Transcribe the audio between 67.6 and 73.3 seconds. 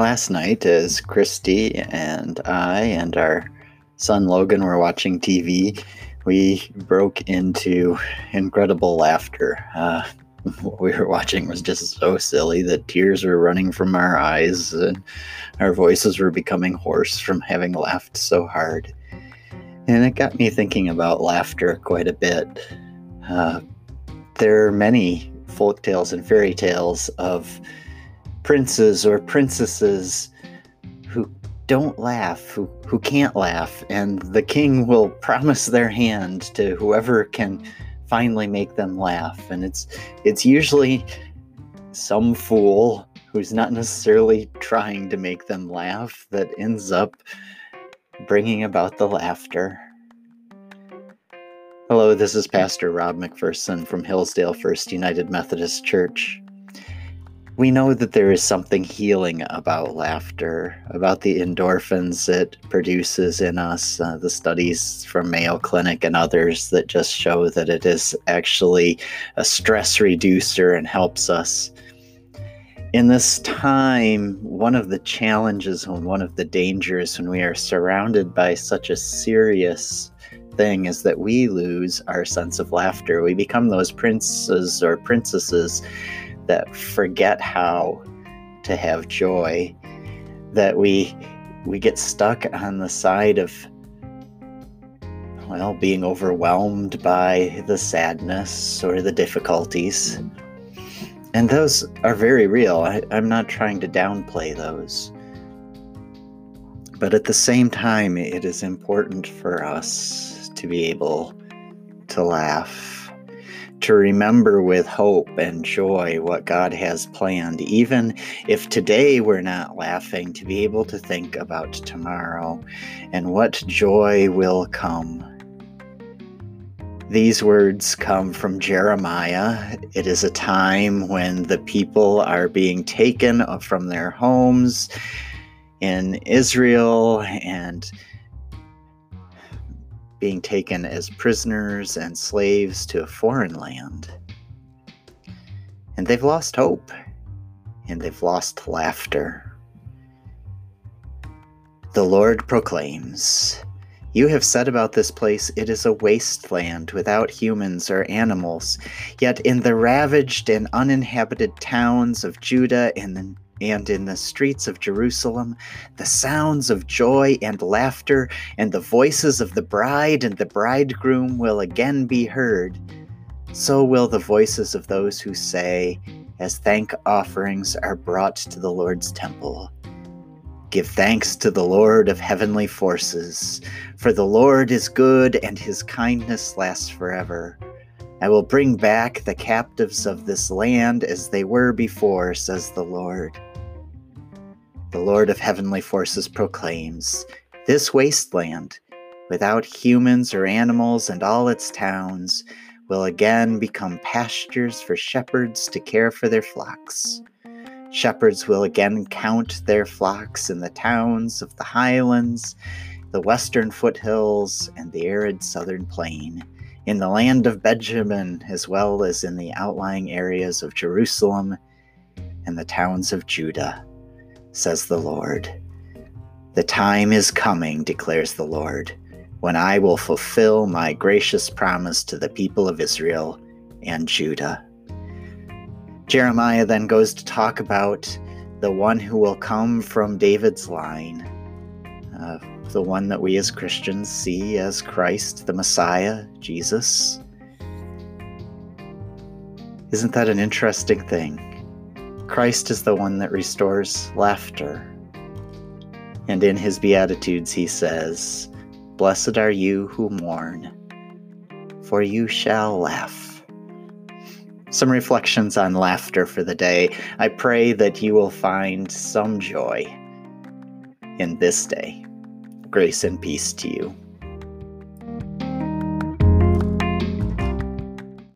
it is actually a stress reducer and helps us. In